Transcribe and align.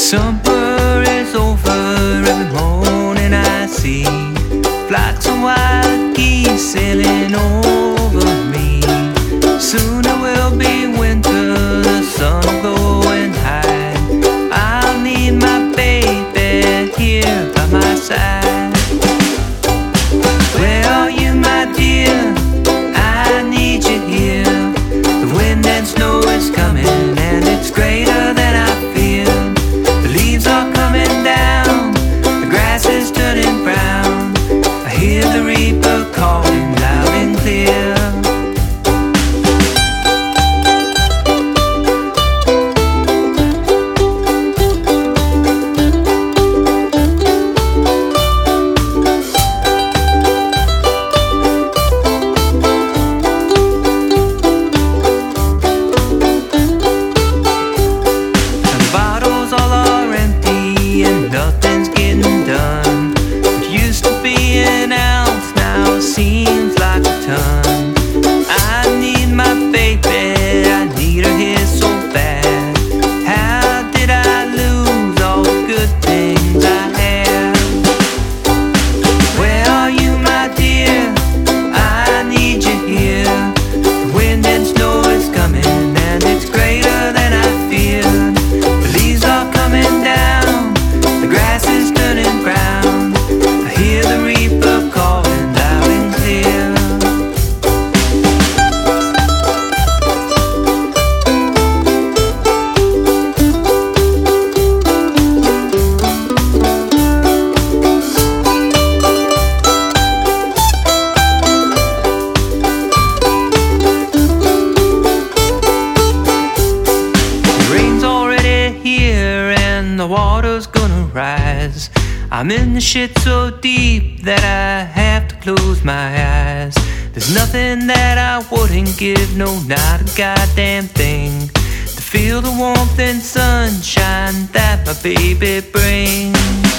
Summer 0.00 1.02
is 1.06 1.34
over, 1.34 1.70
every 2.26 2.50
morning 2.58 3.34
I 3.34 3.66
see 3.66 4.02
flocks 4.88 5.28
of 5.28 5.42
wild 5.42 6.16
geese 6.16 6.72
sailing 6.72 7.34
on. 7.34 7.79
water's 120.40 120.66
gonna 120.66 121.04
rise. 121.12 121.90
I'm 122.30 122.50
in 122.50 122.72
the 122.72 122.80
shit 122.80 123.10
so 123.18 123.50
deep 123.50 124.22
that 124.22 124.42
I 124.42 124.84
have 124.84 125.28
to 125.28 125.34
close 125.36 125.84
my 125.84 126.08
eyes. 126.16 126.74
There's 127.12 127.34
nothing 127.34 127.86
that 127.88 128.16
I 128.16 128.38
wouldn't 128.50 128.96
give, 128.96 129.36
no, 129.36 129.60
not 129.64 130.00
a 130.00 130.16
goddamn 130.16 130.84
thing. 130.84 131.48
To 131.48 132.02
feel 132.12 132.40
the 132.40 132.54
warmth 132.58 132.98
and 132.98 133.20
sunshine 133.20 134.48
that 134.52 134.86
my 134.86 134.94
baby 135.02 135.60
brings. 135.60 136.69